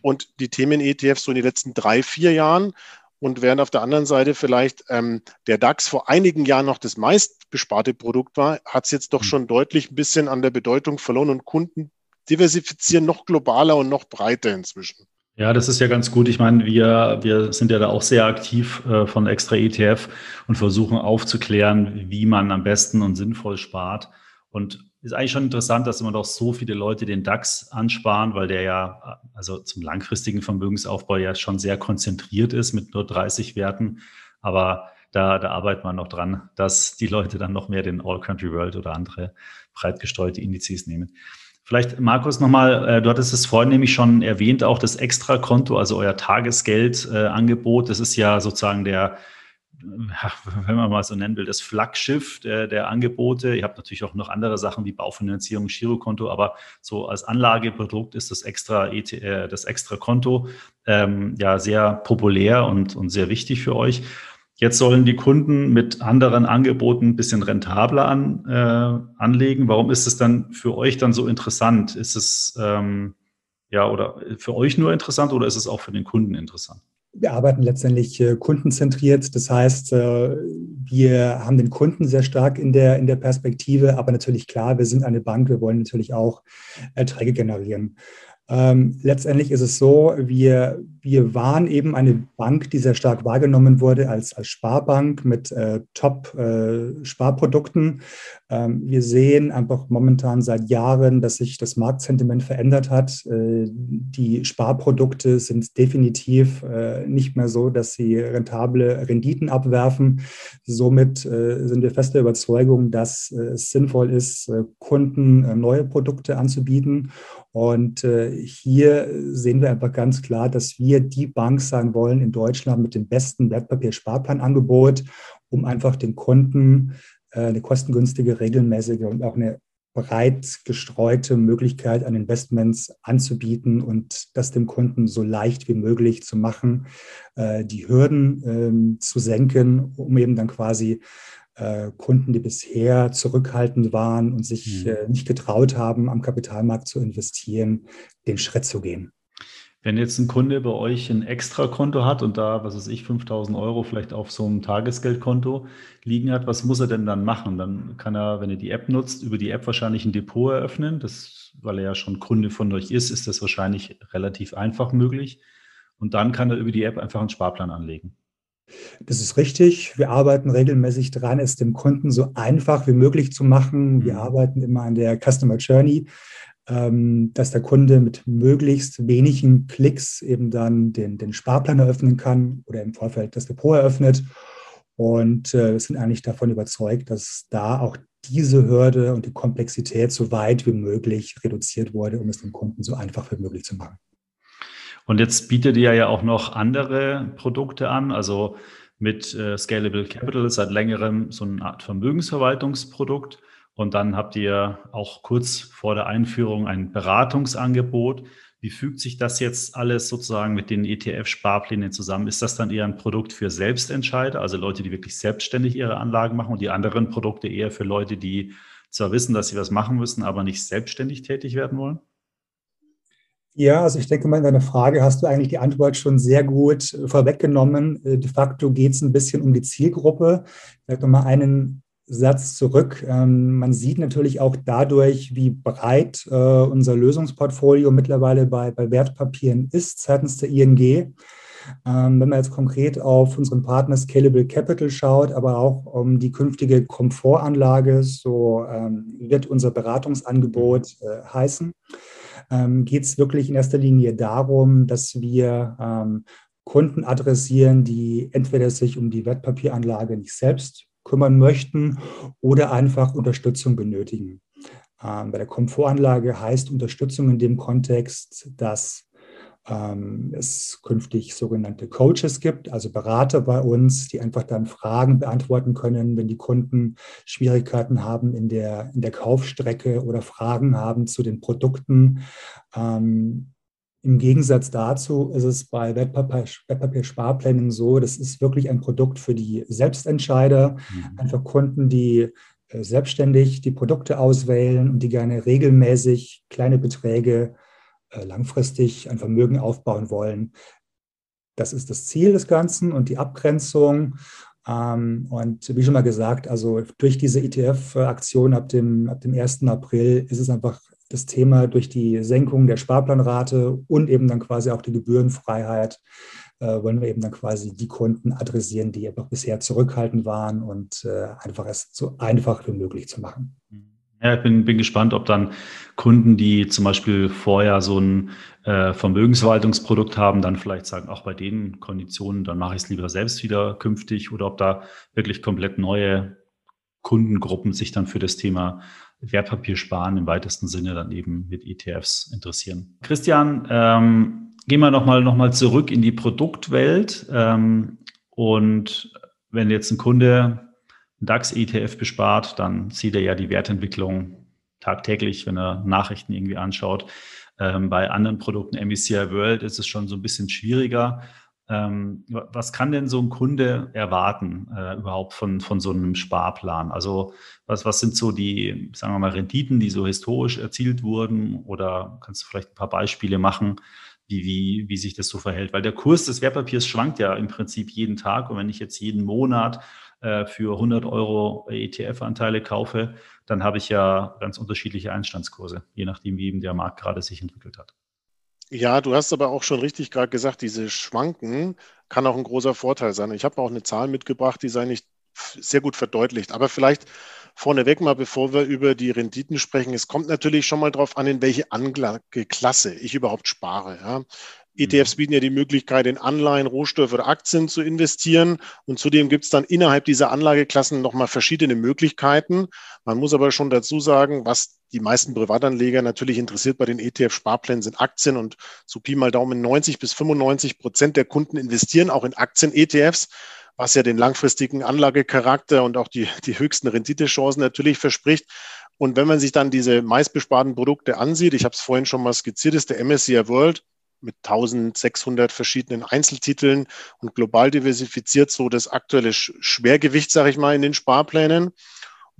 [0.03, 2.73] und die Themen-ETFs so in den letzten drei, vier Jahren.
[3.22, 6.96] Und während auf der anderen Seite vielleicht ähm, der DAX vor einigen Jahren noch das
[6.96, 9.26] meistbesparte Produkt war, hat es jetzt doch hm.
[9.28, 11.92] schon deutlich ein bisschen an der Bedeutung verloren und Kunden
[12.28, 15.06] diversifizieren noch globaler und noch breiter inzwischen.
[15.37, 16.26] Ja, das ist ja ganz gut.
[16.26, 20.08] Ich meine, wir, wir sind ja da auch sehr aktiv äh, von Extra ETF
[20.48, 24.11] und versuchen aufzuklären, wie man am besten und sinnvoll spart.
[24.50, 28.47] Und ist eigentlich schon interessant, dass immer doch so viele Leute den DAX ansparen, weil
[28.47, 34.01] der ja, also zum langfristigen Vermögensaufbau ja schon sehr konzentriert ist mit nur 30 Werten.
[34.41, 38.21] Aber da, da arbeitet man noch dran, dass die Leute dann noch mehr den All
[38.21, 39.35] Country World oder andere
[39.75, 41.15] breit gestreute Indizes nehmen.
[41.65, 45.97] Vielleicht, Markus, nochmal, äh, du hattest es vorhin nämlich schon erwähnt, auch das Extrakonto, also
[45.97, 47.88] euer Tagesgeldangebot.
[47.88, 49.19] Das ist ja sozusagen der,
[49.80, 53.54] wenn man mal so nennen will, das Flaggschiff der, der, Angebote.
[53.54, 58.30] Ihr habt natürlich auch noch andere Sachen wie Baufinanzierung, Girokonto, aber so als Anlageprodukt ist
[58.30, 60.48] das extra, äh, das extra Konto
[60.87, 64.02] ähm, ja sehr populär und, und sehr wichtig für euch.
[64.56, 69.66] Jetzt sollen die Kunden mit anderen Angeboten ein bisschen rentabler an, äh, anlegen.
[69.66, 71.96] Warum ist es dann für euch dann so interessant?
[71.96, 73.14] Ist es ähm,
[73.70, 76.80] ja oder für euch nur interessant oder ist es auch für den Kunden interessant?
[77.14, 79.35] Wir arbeiten letztendlich äh, kundenzentriert.
[79.35, 80.37] Das heißt, äh,
[80.85, 84.87] wir haben den Kunden sehr stark in der, in der Perspektive, aber natürlich klar, wir
[84.87, 86.42] sind eine Bank, wir wollen natürlich auch
[86.94, 87.96] Erträge generieren.
[88.53, 93.81] Ähm, letztendlich ist es so, wir, wir waren eben eine Bank, die sehr stark wahrgenommen
[93.81, 98.03] wurde als, als Sparbank mit äh, Top-Sparprodukten.
[98.51, 103.25] Äh, ähm, wir sehen einfach momentan seit Jahren, dass sich das Marktsentiment verändert hat.
[103.25, 110.21] Äh, die Sparprodukte sind definitiv äh, nicht mehr so, dass sie rentable Renditen abwerfen.
[110.65, 116.37] Somit äh, sind wir fest der Überzeugung, dass äh, es sinnvoll ist, Kunden neue Produkte
[116.37, 117.12] anzubieten
[117.53, 122.33] und äh, hier sehen wir einfach ganz klar, dass wir die Bank sein wollen in
[122.33, 125.05] Deutschland mit dem besten Wertpapiersparplanangebot,
[125.51, 126.95] um einfach den Kunden
[127.31, 129.59] äh, eine kostengünstige, regelmäßige und auch eine
[129.95, 136.37] breit gestreute Möglichkeit an Investments anzubieten und das dem Kunden so leicht wie möglich zu
[136.37, 136.87] machen,
[137.35, 141.03] äh, die Hürden ähm, zu senken, um eben dann quasi
[141.97, 144.91] Kunden, die bisher zurückhaltend waren und sich mhm.
[144.91, 147.87] äh, nicht getraut haben, am Kapitalmarkt zu investieren,
[148.27, 149.12] den Schritt zu gehen.
[149.85, 153.59] Wenn jetzt ein Kunde bei euch ein Extrakonto hat und da, was weiß ich, 5000
[153.59, 155.67] Euro vielleicht auf so einem Tagesgeldkonto
[156.05, 157.59] liegen hat, was muss er denn dann machen?
[157.59, 161.01] Dann kann er, wenn er die App nutzt, über die App wahrscheinlich ein Depot eröffnen.
[161.01, 165.43] Das, weil er ja schon Kunde von euch ist, ist das wahrscheinlich relativ einfach möglich.
[165.99, 168.17] Und dann kann er über die App einfach einen Sparplan anlegen.
[169.07, 169.99] Das ist richtig.
[169.99, 174.05] Wir arbeiten regelmäßig daran, es dem Kunden so einfach wie möglich zu machen.
[174.05, 174.19] Wir mhm.
[174.21, 176.07] arbeiten immer an der Customer Journey.
[176.69, 182.62] ähm, dass der Kunde mit möglichst wenigen Klicks eben dann den, den Sparplan eröffnen kann
[182.67, 184.23] oder im Vorfeld das Depot eröffnet.
[184.97, 190.31] Und äh, sind eigentlich davon überzeugt, dass da auch diese Hürde und die Komplexität so
[190.31, 193.97] weit wie möglich reduziert wurde, um es dem Kunden so einfach wie möglich zu machen.
[195.07, 198.57] Und jetzt bietet ihr ja auch noch andere Produkte an, also
[199.03, 203.38] mit äh, Scalable Capital seit längerem so eine Art Vermögensverwaltungsprodukt.
[203.75, 208.23] Und dann habt ihr auch kurz vor der Einführung ein Beratungsangebot.
[208.61, 212.29] Wie fügt sich das jetzt alles sozusagen mit den ETF-Sparplänen zusammen?
[212.29, 216.37] Ist das dann eher ein Produkt für Selbstentscheider, also Leute, die wirklich selbstständig ihre Anlagen
[216.37, 218.53] machen und die anderen Produkte eher für Leute, die
[218.88, 221.99] zwar wissen, dass sie was machen müssen, aber nicht selbstständig tätig werden wollen?
[223.55, 226.43] Ja, also ich denke mal, in deiner Frage hast du eigentlich die Antwort schon sehr
[226.43, 228.03] gut vorweggenommen.
[228.05, 230.45] Äh, de facto geht es ein bisschen um die Zielgruppe.
[230.85, 233.05] Vielleicht nochmal einen Satz zurück.
[233.07, 239.69] Ähm, man sieht natürlich auch dadurch, wie breit äh, unser Lösungsportfolio mittlerweile bei, bei Wertpapieren
[239.71, 241.15] ist seitens der ING.
[241.87, 246.33] Ähm, wenn man jetzt konkret auf unseren Partner Scalable Capital schaut, aber auch um die
[246.33, 251.73] künftige Komfortanlage, so ähm, wird unser Beratungsangebot äh, heißen
[252.53, 256.25] ähm, geht es wirklich in erster Linie darum, dass wir ähm,
[256.65, 261.99] Kunden adressieren, die entweder sich um die Wertpapieranlage nicht selbst kümmern möchten
[262.41, 264.41] oder einfach Unterstützung benötigen.
[265.03, 269.09] Ähm, bei der Komfortanlage heißt Unterstützung in dem Kontext, dass
[269.68, 275.75] ähm, es künftig sogenannte Coaches gibt, also Berater bei uns, die einfach dann Fragen beantworten
[275.75, 281.22] können, wenn die Kunden Schwierigkeiten haben in der, in der Kaufstrecke oder Fragen haben zu
[281.22, 282.22] den Produkten.
[282.75, 283.53] Ähm,
[284.03, 289.64] Im Gegensatz dazu ist es bei Wertpapier-Sparplänen so, das ist wirklich ein Produkt für die
[289.68, 291.18] Selbstentscheider, mhm.
[291.18, 292.31] einfach Kunden, die
[292.66, 297.55] äh, selbstständig die Produkte auswählen und die gerne regelmäßig kleine Beträge
[298.14, 300.53] langfristig ein Vermögen aufbauen wollen.
[301.57, 304.16] Das ist das Ziel des Ganzen und die Abgrenzung.
[304.66, 309.64] Ähm, und wie schon mal gesagt, also durch diese ETF-Aktion ab dem, ab dem 1.
[309.64, 314.70] April ist es einfach das Thema durch die Senkung der Sparplanrate und eben dann quasi
[314.70, 316.01] auch die Gebührenfreiheit
[316.62, 321.05] äh, wollen wir eben dann quasi die Kunden adressieren, die einfach bisher zurückhaltend waren und
[321.05, 323.57] äh, einfach es so einfach wie möglich zu machen.
[324.22, 325.52] Ja, ich bin, bin gespannt, ob dann
[325.96, 328.30] Kunden, die zum Beispiel vorher so ein
[328.64, 333.08] äh, Vermögensverwaltungsprodukt haben, dann vielleicht sagen, auch bei den Konditionen, dann mache ich es lieber
[333.08, 334.82] selbst wieder künftig oder ob da
[335.14, 336.37] wirklich komplett neue
[337.02, 338.80] Kundengruppen sich dann für das Thema
[339.20, 342.98] Wertpapiersparen im weitesten Sinne dann eben mit ETFs interessieren.
[343.02, 347.26] Christian, ähm, gehen wir nochmal noch mal zurück in die Produktwelt.
[347.32, 347.98] Ähm,
[348.30, 349.12] und
[349.50, 350.71] wenn jetzt ein Kunde
[351.26, 354.46] DAX-ETF bespart, dann sieht er ja die Wertentwicklung
[354.80, 357.06] tagtäglich, wenn er Nachrichten irgendwie anschaut.
[357.58, 361.22] Ähm, bei anderen Produkten, MSCI World, ist es schon so ein bisschen schwieriger.
[361.68, 366.90] Ähm, was kann denn so ein Kunde erwarten äh, überhaupt von, von so einem Sparplan?
[366.90, 367.35] Also
[367.66, 371.62] was, was sind so die, sagen wir mal, Renditen, die so historisch erzielt wurden?
[371.64, 373.76] Oder kannst du vielleicht ein paar Beispiele machen,
[374.26, 375.72] wie, wie, wie sich das so verhält?
[375.72, 378.50] Weil der Kurs des Wertpapiers schwankt ja im Prinzip jeden Tag.
[378.50, 379.80] Und wenn ich jetzt jeden Monat
[380.22, 383.14] äh, für 100 Euro ETF-Anteile kaufe,
[383.46, 387.42] dann habe ich ja ganz unterschiedliche Einstandskurse, je nachdem, wie eben der Markt gerade sich
[387.42, 387.94] entwickelt hat.
[388.70, 391.76] Ja, du hast aber auch schon richtig gerade gesagt, diese Schwanken
[392.08, 393.32] kann auch ein großer Vorteil sein.
[393.32, 396.52] Ich habe auch eine Zahl mitgebracht, die sei nicht sehr gut verdeutlicht.
[396.52, 397.06] Aber vielleicht
[397.54, 401.26] vorneweg mal, bevor wir über die Renditen sprechen, es kommt natürlich schon mal darauf an,
[401.26, 403.98] in welche Anlageklasse ich überhaupt spare.
[404.00, 404.22] Ja.
[404.76, 405.16] ETFs mhm.
[405.16, 408.58] bieten ja die Möglichkeit, in Anleihen, Rohstoffe oder Aktien zu investieren.
[408.87, 412.68] Und zudem gibt es dann innerhalb dieser Anlageklassen nochmal verschiedene Möglichkeiten.
[413.04, 417.82] Man muss aber schon dazu sagen, was die meisten Privatanleger natürlich interessiert bei den ETF-Sparplänen
[417.82, 418.56] sind Aktien und
[418.87, 423.28] so Pi mal Daumen 90 bis 95 Prozent der Kunden investieren auch in Aktien-ETFs,
[423.76, 428.44] was ja den langfristigen Anlagecharakter und auch die, die höchsten Renditechancen natürlich verspricht.
[428.98, 432.35] Und wenn man sich dann diese meistbesparten Produkte ansieht, ich habe es vorhin schon mal
[432.35, 433.82] skizziert, ist der MSCI World
[434.22, 436.87] mit 1600 verschiedenen Einzeltiteln
[437.18, 441.72] und global diversifiziert so das aktuelle Schwergewicht, sage ich mal, in den Sparplänen.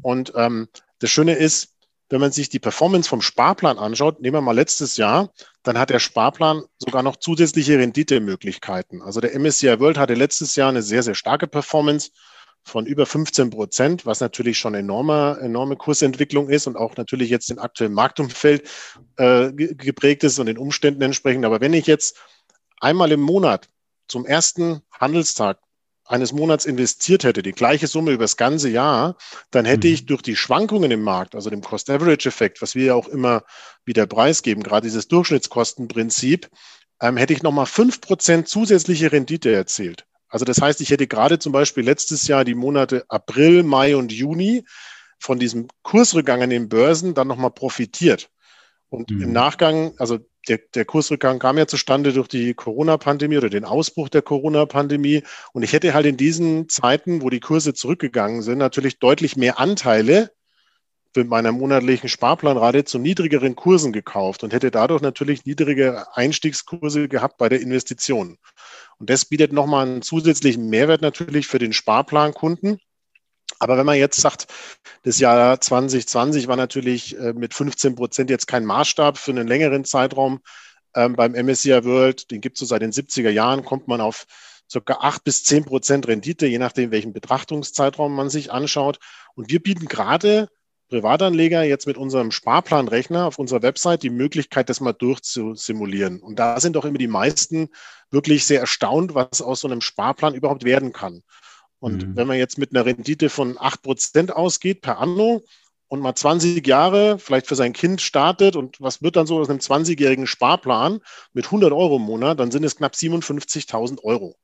[0.01, 0.69] Und ähm,
[0.99, 1.73] das Schöne ist,
[2.13, 5.89] wenn man sich die Performance vom Sparplan anschaut, nehmen wir mal letztes Jahr, dann hat
[5.89, 9.01] der Sparplan sogar noch zusätzliche Renditemöglichkeiten.
[9.01, 12.11] Also der MSCI World hatte letztes Jahr eine sehr, sehr starke Performance
[12.65, 17.51] von über 15 Prozent, was natürlich schon enorme, enorme Kursentwicklung ist und auch natürlich jetzt
[17.51, 18.69] den aktuellen Marktumfeld
[19.17, 21.45] äh, geprägt ist und den Umständen entsprechend.
[21.45, 22.19] Aber wenn ich jetzt
[22.81, 23.69] einmal im Monat
[24.07, 25.59] zum ersten Handelstag
[26.05, 29.17] eines Monats investiert hätte, die gleiche Summe über das ganze Jahr,
[29.51, 29.95] dann hätte mhm.
[29.95, 33.45] ich durch die Schwankungen im Markt, also dem Cost-Average-Effekt, was wir ja auch immer
[33.85, 36.51] wieder preisgeben, gerade dieses Durchschnittskostenprinzip,
[37.01, 40.07] ähm, hätte ich nochmal fünf Prozent zusätzliche Rendite erzielt.
[40.33, 44.11] Also das heißt, ich hätte gerade zum Beispiel letztes Jahr die Monate April, Mai und
[44.11, 44.65] Juni
[45.19, 48.31] von diesem Kursrückgang an den Börsen dann nochmal profitiert.
[48.89, 49.23] Und mhm.
[49.23, 50.19] im Nachgang, also
[50.49, 55.23] der, der Kursrückgang kam ja zustande durch die Corona-Pandemie oder den Ausbruch der Corona-Pandemie.
[55.53, 59.61] Und ich hätte halt in diesen Zeiten, wo die Kurse zurückgegangen sind, natürlich deutlich mehr
[59.61, 60.33] Anteile
[61.15, 67.37] mit meiner monatlichen Sparplanrate zu niedrigeren Kursen gekauft und hätte dadurch natürlich niedrige Einstiegskurse gehabt
[67.37, 68.39] bei der Investition.
[69.03, 72.79] Und das bietet nochmal einen zusätzlichen Mehrwert natürlich für den Sparplankunden.
[73.59, 74.47] Aber wenn man jetzt sagt,
[75.03, 79.85] das Jahr 2020 war natürlich äh, mit 15 Prozent jetzt kein Maßstab für einen längeren
[79.85, 80.39] Zeitraum
[80.95, 84.25] ähm, beim MSCI World, den gibt es so seit den 70er Jahren, kommt man auf
[84.73, 84.95] ca.
[84.95, 89.01] 8 bis 10 Prozent Rendite, je nachdem, welchen Betrachtungszeitraum man sich anschaut.
[89.35, 90.49] Und wir bieten gerade
[90.93, 96.21] Privatanleger jetzt mit unserem Sparplanrechner auf unserer Website die Möglichkeit, das mal durchzusimulieren.
[96.21, 97.71] Und da sind doch immer die meisten
[98.11, 101.23] wirklich sehr erstaunt, was aus so einem Sparplan überhaupt werden kann.
[101.79, 102.17] Und mhm.
[102.17, 105.43] wenn man jetzt mit einer Rendite von 8% ausgeht per Anno
[105.89, 109.49] und mal 20 Jahre vielleicht für sein Kind startet und was wird dann so aus
[109.49, 111.01] einem 20-jährigen Sparplan
[111.33, 114.37] mit 100 Euro im Monat, dann sind es knapp 57.000 Euro.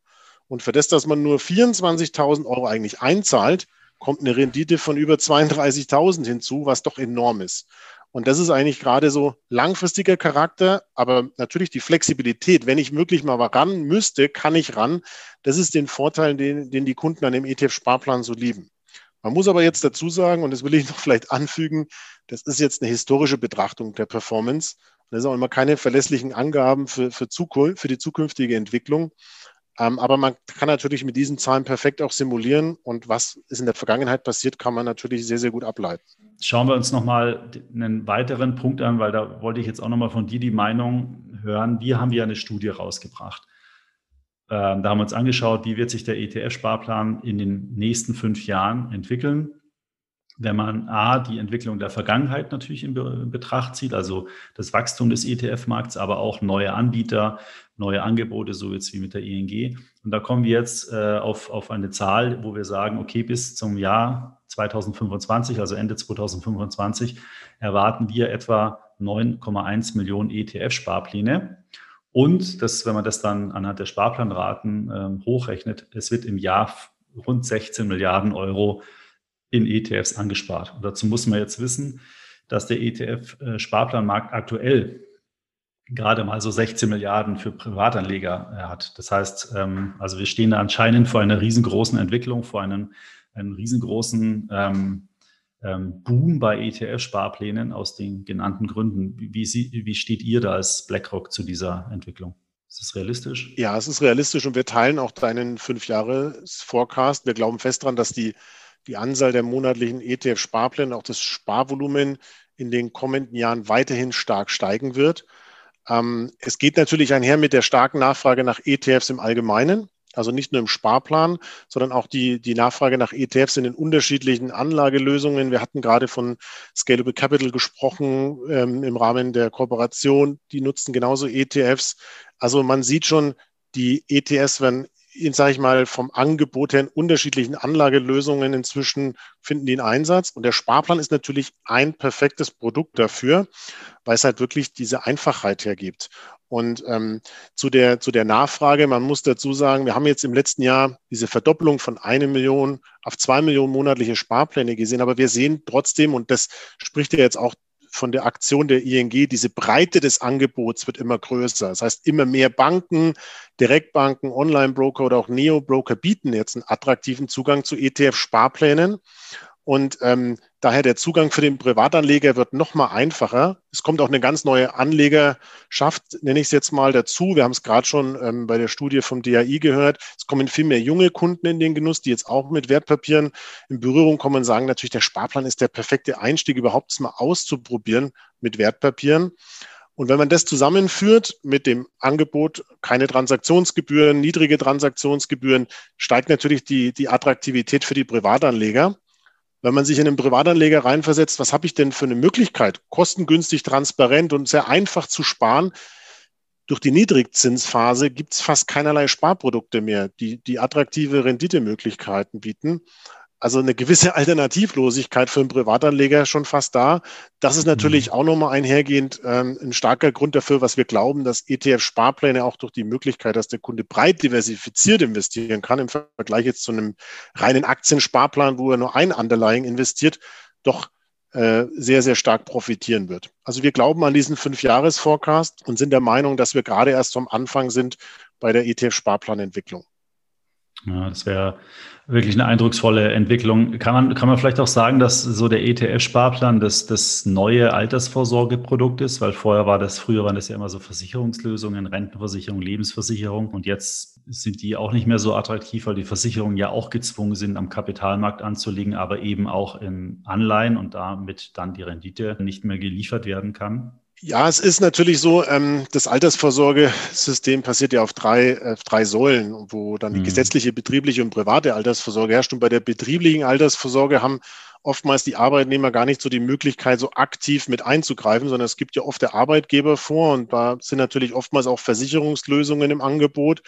[0.47, 3.67] Und für das, dass man nur 24.000 Euro eigentlich einzahlt,
[3.99, 7.67] kommt eine Rendite von über 32.000 hinzu, was doch enorm ist.
[8.11, 12.67] Und das ist eigentlich gerade so langfristiger Charakter, aber natürlich die Flexibilität.
[12.67, 15.03] Wenn ich wirklich mal ran müsste, kann ich ran.
[15.43, 18.71] Das ist den Vorteil, den, den die Kunden an dem ETF-Sparplan so lieben.
[19.23, 21.87] Man muss aber jetzt dazu sagen, und das will ich noch vielleicht anfügen,
[22.29, 24.77] das ist jetzt eine historische Betrachtung der Performance.
[25.11, 29.13] Das sind auch immer keine verlässlichen Angaben für, für, Zukunft, für die zukünftige Entwicklung.
[29.79, 33.67] Ähm, aber man kann natürlich mit diesen Zahlen perfekt auch simulieren und was ist in
[33.67, 36.03] der Vergangenheit passiert, kann man natürlich sehr, sehr gut ableiten.
[36.41, 40.11] Schauen wir uns nochmal einen weiteren Punkt an, weil da wollte ich jetzt auch nochmal
[40.11, 41.81] von dir die Meinung hören.
[41.81, 43.43] Wir haben ja eine Studie rausgebracht.
[44.51, 48.47] Ähm, da haben wir uns angeschaut, wie wird sich der ETF-Sparplan in den nächsten fünf
[48.47, 49.58] Jahren entwickeln
[50.39, 52.95] wenn man A, die Entwicklung der Vergangenheit natürlich in,
[53.31, 57.39] Betracht zieht, also das Wachstum des ETF-Markts, aber auch neue Anbieter,
[57.77, 59.79] neue Angebote, so jetzt wie mit der ING.
[60.05, 63.57] Und da kommen wir jetzt äh, auf, auf eine Zahl, wo wir sagen, okay, bis
[63.57, 67.19] zum Jahr 2025, also Ende 2025,
[67.59, 71.59] erwarten wir etwa 9,1 Millionen ETF-Sparpläne.
[72.13, 76.73] Und das, wenn man das dann anhand der Sparplanraten äh, hochrechnet, es wird im Jahr
[77.27, 78.83] rund 16 Milliarden Euro
[79.51, 80.75] in ETFs angespart.
[80.77, 82.01] Und dazu muss man jetzt wissen,
[82.49, 85.05] dass der ETF-Sparplanmarkt aktuell
[85.91, 88.99] gerade mal so 16 Milliarden für Privatanleger äh, hat.
[88.99, 92.93] Das heißt, ähm, also wir stehen da anscheinend vor einer riesengroßen Entwicklung, vor einem,
[93.33, 95.09] einem riesengroßen ähm,
[95.63, 99.19] ähm, Boom bei ETF-Sparplänen aus den genannten Gründen.
[99.19, 102.35] Wie, wie, wie steht ihr da als BlackRock zu dieser Entwicklung?
[102.69, 103.55] Ist das realistisch?
[103.57, 107.25] Ja, es ist realistisch und wir teilen auch deinen Fünf-Jahres-Forecast.
[107.25, 108.35] Wir glauben fest daran, dass die
[108.87, 112.19] die Anzahl der monatlichen ETF-Sparpläne, auch das Sparvolumen
[112.57, 115.25] in den kommenden Jahren weiterhin stark steigen wird.
[115.89, 119.89] Ähm, es geht natürlich einher mit der starken Nachfrage nach ETFs im Allgemeinen.
[120.15, 121.39] Also nicht nur im Sparplan,
[121.69, 125.51] sondern auch die, die Nachfrage nach ETFs in den unterschiedlichen Anlagelösungen.
[125.51, 126.39] Wir hatten gerade von
[126.75, 130.41] Scalable Capital gesprochen ähm, im Rahmen der Kooperation.
[130.51, 131.97] Die nutzen genauso ETFs.
[132.39, 133.35] Also man sieht schon,
[133.75, 134.89] die ETFs werden
[135.33, 140.31] sage ich mal, vom Angebot her in unterschiedlichen Anlagelösungen inzwischen finden die einen Einsatz.
[140.31, 143.49] Und der Sparplan ist natürlich ein perfektes Produkt dafür,
[144.05, 146.11] weil es halt wirklich diese Einfachheit hergibt.
[146.49, 147.21] Und ähm,
[147.55, 150.99] zu, der, zu der Nachfrage, man muss dazu sagen, wir haben jetzt im letzten Jahr
[151.11, 156.15] diese Verdoppelung von eine Million auf zwei Millionen monatliche Sparpläne gesehen, aber wir sehen trotzdem,
[156.15, 157.55] und das spricht ja jetzt auch
[157.99, 161.69] von der Aktion der ING, diese Breite des Angebots wird immer größer.
[161.69, 163.15] Das heißt, immer mehr Banken,
[163.61, 168.99] Direktbanken, Online-Broker oder auch Neo-Broker bieten jetzt einen attraktiven Zugang zu ETF-Sparplänen.
[169.65, 173.59] Und ähm, daher der Zugang für den Privatanleger wird noch mal einfacher.
[173.73, 177.37] Es kommt auch eine ganz neue Anlegerschaft, nenne ich es jetzt mal, dazu.
[177.37, 179.99] Wir haben es gerade schon ähm, bei der Studie vom DAI gehört.
[180.19, 183.33] Es kommen viel mehr junge Kunden in den Genuss, die jetzt auch mit Wertpapieren
[183.69, 188.11] in Berührung kommen und sagen natürlich, der Sparplan ist der perfekte Einstieg, überhaupt mal auszuprobieren
[188.41, 189.33] mit Wertpapieren.
[189.95, 195.67] Und wenn man das zusammenführt mit dem Angebot, keine Transaktionsgebühren, niedrige Transaktionsgebühren,
[195.97, 198.97] steigt natürlich die, die Attraktivität für die Privatanleger
[199.63, 203.63] wenn man sich in einen Privatanleger reinversetzt, was habe ich denn für eine Möglichkeit, kostengünstig,
[203.63, 205.73] transparent und sehr einfach zu sparen?
[206.69, 212.83] durch die Niedrigzinsphase gibt es fast keinerlei Sparprodukte mehr, die, die attraktive Renditemöglichkeiten bieten
[213.41, 217.03] also eine gewisse Alternativlosigkeit für einen Privatanleger schon fast da.
[217.41, 218.13] Das ist natürlich mhm.
[218.13, 222.73] auch nochmal einhergehend ähm, ein starker Grund dafür, was wir glauben, dass ETF-Sparpläne auch durch
[222.73, 226.97] die Möglichkeit, dass der Kunde breit diversifiziert investieren kann, im Vergleich jetzt zu einem
[227.35, 230.19] reinen Aktiensparplan, wo er nur ein Underlying investiert,
[230.65, 230.91] doch
[231.33, 233.31] äh, sehr, sehr stark profitieren wird.
[233.45, 237.29] Also wir glauben an diesen Fünf-Jahres-Forecast und sind der Meinung, dass wir gerade erst am
[237.29, 237.99] Anfang sind
[238.41, 239.85] bei der ETF-Sparplanentwicklung.
[240.87, 241.59] Ja, das wäre
[242.07, 243.79] wirklich eine eindrucksvolle Entwicklung.
[243.79, 249.01] Kann man, kann man vielleicht auch sagen, dass so der ETF-Sparplan das, das neue Altersvorsorgeprodukt
[249.01, 249.21] ist?
[249.21, 253.49] Weil vorher war das, früher waren das ja immer so Versicherungslösungen, Rentenversicherung, Lebensversicherung.
[253.49, 257.35] Und jetzt sind die auch nicht mehr so attraktiv, weil die Versicherungen ja auch gezwungen
[257.35, 262.65] sind, am Kapitalmarkt anzulegen, aber eben auch in Anleihen und damit dann die Rendite nicht
[262.65, 263.99] mehr geliefert werden kann.
[264.21, 269.55] Ja, es ist natürlich so, ähm, das Altersvorsorgesystem passiert ja auf drei, äh, drei Säulen,
[269.69, 270.25] wo dann die mhm.
[270.25, 272.53] gesetzliche, betriebliche und private Altersvorsorge herrscht.
[272.53, 274.41] Und bei der betrieblichen Altersvorsorge haben
[274.83, 278.97] oftmals die Arbeitnehmer gar nicht so die Möglichkeit, so aktiv mit einzugreifen, sondern es gibt
[278.97, 283.63] ja oft der Arbeitgeber vor und da sind natürlich oftmals auch Versicherungslösungen im Angebot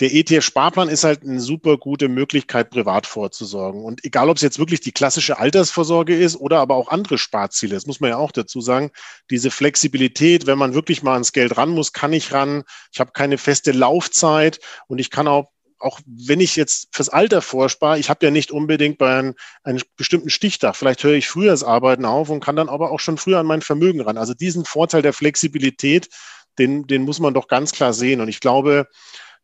[0.00, 3.84] der ETF-Sparplan ist halt eine super gute Möglichkeit, privat vorzusorgen.
[3.84, 7.74] Und egal, ob es jetzt wirklich die klassische Altersvorsorge ist oder aber auch andere Sparziele,
[7.74, 8.90] das muss man ja auch dazu sagen,
[9.30, 12.64] diese Flexibilität, wenn man wirklich mal ans Geld ran muss, kann ich ran.
[12.92, 15.50] Ich habe keine feste Laufzeit und ich kann auch
[15.82, 19.80] auch wenn ich jetzt fürs Alter vorspare, ich habe ja nicht unbedingt bei einem, einem
[19.96, 20.76] bestimmten Stichtag.
[20.76, 23.46] Vielleicht höre ich früher das Arbeiten auf und kann dann aber auch schon früher an
[23.46, 24.18] mein Vermögen ran.
[24.18, 26.10] Also diesen Vorteil der Flexibilität,
[26.58, 28.20] den, den muss man doch ganz klar sehen.
[28.20, 28.88] Und ich glaube,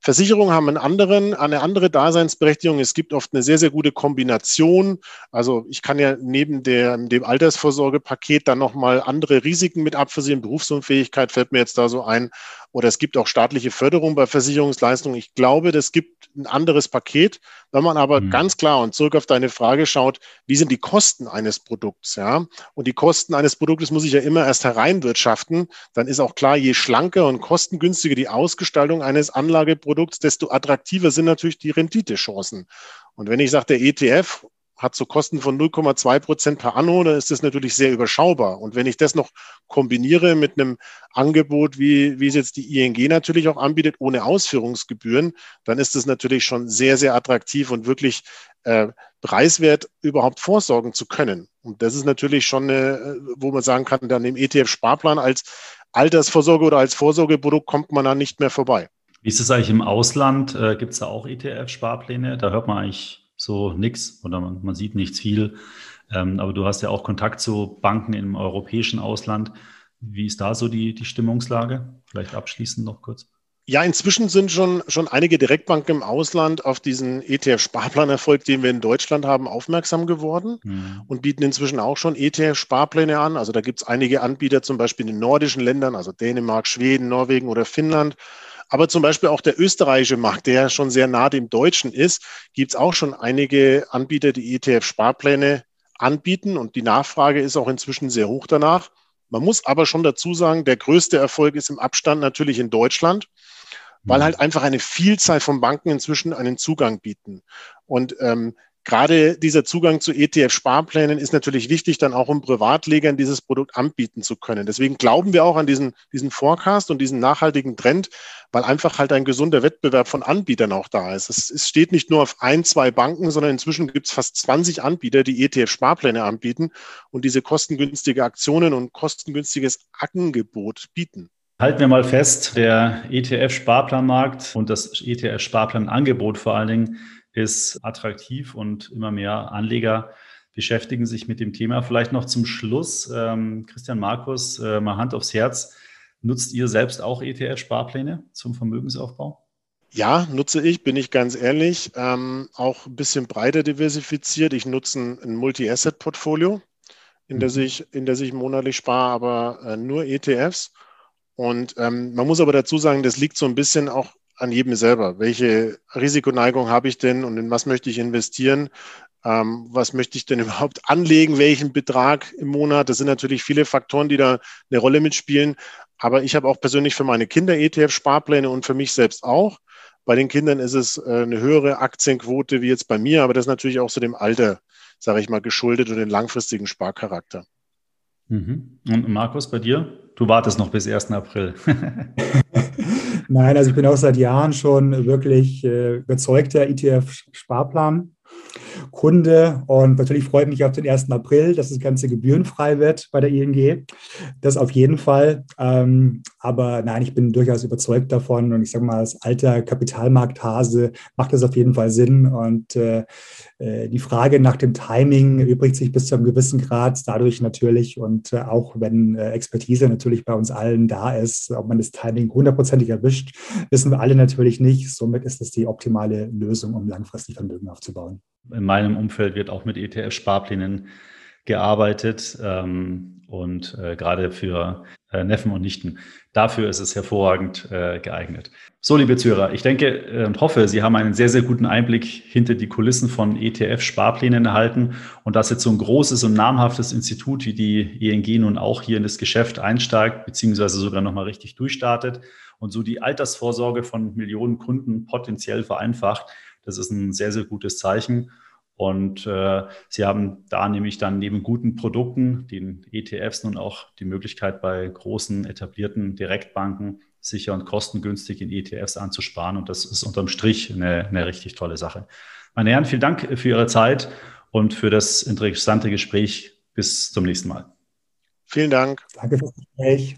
[0.01, 2.79] Versicherungen haben einen anderen, eine andere Daseinsberechtigung.
[2.79, 4.99] Es gibt oft eine sehr, sehr gute Kombination.
[5.33, 10.43] Also ich kann ja neben der, dem Altersvorsorgepaket dann nochmal andere Risiken mit abversichern.
[10.43, 12.31] Berufsunfähigkeit fällt mir jetzt da so ein.
[12.73, 15.19] Oder es gibt auch staatliche Förderung bei Versicherungsleistungen.
[15.19, 17.41] Ich glaube, das gibt ein anderes Paket.
[17.73, 18.31] Wenn man aber mhm.
[18.31, 22.17] ganz klar und zurück auf deine Frage schaut, wie sind die Kosten eines Produkts?
[22.17, 22.47] Ja?
[22.75, 25.69] Und die Kosten eines Produktes muss ich ja immer erst hereinwirtschaften.
[25.95, 31.25] Dann ist auch klar, je schlanker und kostengünstiger die Ausgestaltung eines Anlageprodukts, desto attraktiver sind
[31.25, 32.67] natürlich die Renditechancen.
[33.15, 34.47] Und wenn ich sage, der ETF
[34.77, 38.61] hat so Kosten von 0,2 Prozent per Anno, dann ist das natürlich sehr überschaubar.
[38.61, 39.31] Und wenn ich das noch
[39.69, 40.77] kombiniere mit einem
[41.13, 45.33] Angebot, wie, wie es jetzt die ING natürlich auch anbietet, ohne Ausführungsgebühren,
[45.65, 48.23] dann ist das natürlich schon sehr, sehr attraktiv und wirklich
[48.65, 48.89] äh,
[49.23, 51.49] preiswert, überhaupt vorsorgen zu können.
[51.63, 55.45] Und das ist natürlich schon, eine, wo man sagen kann, dann im ETF-Sparplan als
[55.93, 58.89] Altersvorsorge oder als Vorsorgeprodukt kommt man dann nicht mehr vorbei.
[59.23, 60.55] Wie ist es eigentlich im Ausland?
[60.55, 62.37] Äh, Gibt es da auch ETF-Sparpläne?
[62.37, 65.57] Da hört man eigentlich so nichts oder man, man sieht nichts viel.
[66.11, 69.53] Ähm, aber du hast ja auch Kontakt zu Banken im europäischen Ausland.
[70.01, 72.01] Wie ist da so die, die Stimmungslage?
[72.07, 73.29] Vielleicht abschließend noch kurz.
[73.69, 78.81] Ja, inzwischen sind schon, schon einige Direktbanken im Ausland auf diesen ETF-Sparplanerfolg, den wir in
[78.81, 81.03] Deutschland haben, aufmerksam geworden mhm.
[81.09, 83.37] und bieten inzwischen auch schon ETF-Sparpläne an.
[83.37, 87.09] Also da gibt es einige Anbieter, zum Beispiel in den nordischen Ländern, also Dänemark, Schweden,
[87.09, 88.15] Norwegen oder Finnland,
[88.69, 92.73] aber zum Beispiel auch der österreichische Markt, der schon sehr nah dem deutschen ist, gibt
[92.73, 95.65] es auch schon einige Anbieter, die ETF-Sparpläne
[95.99, 98.91] anbieten und die Nachfrage ist auch inzwischen sehr hoch danach.
[99.29, 103.29] Man muss aber schon dazu sagen, der größte Erfolg ist im Abstand natürlich in Deutschland,
[104.03, 104.25] weil mhm.
[104.25, 107.43] halt einfach eine Vielzahl von Banken inzwischen einen Zugang bieten.
[107.87, 113.43] Und ähm, Gerade dieser Zugang zu ETF-Sparplänen ist natürlich wichtig, dann auch um Privatlegern dieses
[113.43, 114.65] Produkt anbieten zu können.
[114.65, 118.11] Deswegen glauben wir auch an diesen, diesen Forecast und diesen nachhaltigen Trend,
[118.53, 121.31] weil einfach halt ein gesunder Wettbewerb von Anbietern auch da ist.
[121.31, 124.85] Es, es steht nicht nur auf ein, zwei Banken, sondern inzwischen gibt es fast 20
[124.85, 126.71] Anbieter, die ETF-Sparpläne anbieten
[127.11, 131.29] und diese kostengünstige Aktionen und kostengünstiges Angebot bieten.
[131.59, 136.99] Halten wir mal fest, der ETF-Sparplanmarkt und das ETF-Sparplanangebot vor allen Dingen
[137.37, 140.11] ist attraktiv und immer mehr Anleger
[140.55, 141.83] beschäftigen sich mit dem Thema.
[141.83, 145.77] Vielleicht noch zum Schluss, ähm, Christian Markus, äh, mal Hand aufs Herz.
[146.23, 149.47] Nutzt ihr selbst auch ETF-Sparpläne zum Vermögensaufbau?
[149.93, 151.93] Ja, nutze ich, bin ich ganz ehrlich.
[151.95, 154.55] Ähm, auch ein bisschen breiter diversifiziert.
[154.55, 156.63] Ich nutze ein, ein Multi-Asset-Portfolio,
[157.29, 157.53] in, der mhm.
[157.53, 160.73] sich, in der sich monatlich spare, aber äh, nur ETFs.
[161.35, 164.75] Und ähm, man muss aber dazu sagen, das liegt so ein bisschen auch an jedem
[164.75, 165.19] selber.
[165.19, 168.69] Welche Risikoneigung habe ich denn und in was möchte ich investieren?
[169.25, 171.39] Ähm, was möchte ich denn überhaupt anlegen?
[171.39, 172.89] Welchen Betrag im Monat?
[172.89, 174.39] Das sind natürlich viele Faktoren, die da
[174.71, 175.57] eine Rolle mitspielen.
[175.99, 179.59] Aber ich habe auch persönlich für meine Kinder ETF-Sparpläne und für mich selbst auch.
[180.05, 183.45] Bei den Kindern ist es äh, eine höhere Aktienquote wie jetzt bei mir, aber das
[183.45, 184.61] ist natürlich auch so dem Alter,
[184.99, 187.45] sage ich mal, geschuldet und den langfristigen Sparcharakter.
[188.29, 188.79] Mhm.
[188.89, 190.07] Und Markus, bei dir?
[190.17, 191.13] du wartest noch bis 1.
[191.13, 191.55] April.
[193.29, 198.16] Nein, also ich bin auch seit Jahren schon wirklich äh, überzeugter ETF-Sparplan.
[198.97, 201.11] Kunde und natürlich freue ich mich auf den 1.
[201.11, 203.85] April, dass das Ganze gebührenfrei wird bei der ING.
[204.41, 205.45] Das auf jeden Fall.
[205.59, 210.93] Ähm, aber nein, ich bin durchaus überzeugt davon und ich sage mal, als alter Kapitalmarkthase
[211.15, 213.05] macht das auf jeden Fall Sinn und äh,
[213.59, 218.01] äh, die Frage nach dem Timing übrigt sich bis zu einem gewissen Grad dadurch natürlich
[218.01, 221.91] und äh, auch wenn äh, Expertise natürlich bei uns allen da ist, ob man das
[221.91, 223.37] Timing hundertprozentig erwischt,
[223.71, 224.91] wissen wir alle natürlich nicht.
[224.91, 228.23] Somit ist es die optimale Lösung, um langfristig Vermögen aufzubauen.
[228.53, 230.89] In meinem Umfeld wird auch mit ETF-Sparplänen
[231.45, 235.99] gearbeitet ähm, und äh, gerade für äh, Neffen und Nichten.
[236.33, 238.51] Dafür ist es hervorragend äh, geeignet.
[238.81, 242.05] So, liebe Zuhörer, ich denke äh, und hoffe, Sie haben einen sehr, sehr guten Einblick
[242.05, 247.47] hinter die Kulissen von ETF-Sparplänen erhalten und dass jetzt so ein großes und namhaftes Institut
[247.47, 252.21] wie die ING nun auch hier in das Geschäft einsteigt, beziehungsweise sogar nochmal richtig durchstartet
[252.59, 256.27] und so die Altersvorsorge von Millionen Kunden potenziell vereinfacht.
[256.67, 258.31] Das ist ein sehr, sehr gutes Zeichen.
[258.77, 264.05] Und äh, sie haben da nämlich dann neben guten Produkten, den ETFs, nun auch die
[264.05, 269.57] Möglichkeit, bei großen etablierten Direktbanken sicher und kostengünstig in ETFs anzusparen.
[269.57, 272.07] Und das ist unterm Strich eine, eine richtig tolle Sache.
[272.55, 274.11] Meine Herren, vielen Dank für Ihre Zeit
[274.51, 276.53] und für das interessante Gespräch.
[276.75, 277.73] Bis zum nächsten Mal.
[278.45, 279.03] Vielen Dank.
[279.15, 280.17] Danke fürs Gespräch.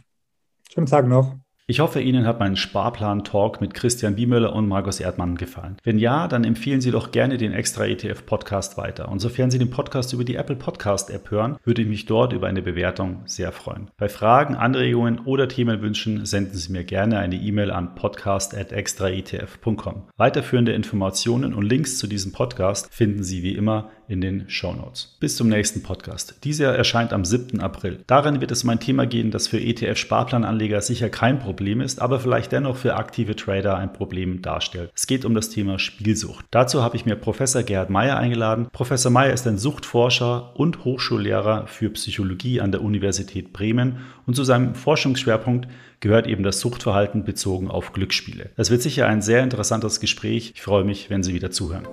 [0.73, 1.39] Schönen Tag noch.
[1.71, 5.77] Ich hoffe, Ihnen hat mein Sparplan-Talk mit Christian Biemöller und Markus Erdmann gefallen.
[5.85, 9.11] Wenn ja, dann empfehlen Sie doch gerne den Extra ETF Podcast weiter.
[9.11, 12.33] Und sofern Sie den Podcast über die Apple Podcast App hören, würde ich mich dort
[12.33, 13.91] über eine Bewertung sehr freuen.
[13.99, 20.05] Bei Fragen, Anregungen oder Themenwünschen senden Sie mir gerne eine E-Mail an podcast.extraetf.com.
[20.17, 25.17] Weiterführende Informationen und Links zu diesem Podcast finden Sie wie immer in den Show Notes.
[25.21, 26.39] Bis zum nächsten Podcast.
[26.45, 27.61] Dieser erscheint am 7.
[27.61, 28.01] April.
[28.07, 32.19] Darin wird es um ein Thema gehen, das für ETF-Sparplananleger sicher kein Problem ist, aber
[32.19, 34.91] vielleicht dennoch für aktive Trader ein Problem darstellt.
[34.95, 36.47] Es geht um das Thema Spielsucht.
[36.51, 38.69] Dazu habe ich mir Professor Gerhard Meyer eingeladen.
[38.73, 44.45] Professor Meyer ist ein Suchtforscher und Hochschullehrer für Psychologie an der Universität Bremen und zu
[44.45, 45.69] seinem Forschungsschwerpunkt
[46.01, 48.51] gehört eben das Suchtverhalten bezogen auf Glücksspiele.
[48.57, 50.53] Es wird sicher ein sehr interessantes Gespräch.
[50.55, 51.87] Ich freue mich, wenn Sie wieder zuhören.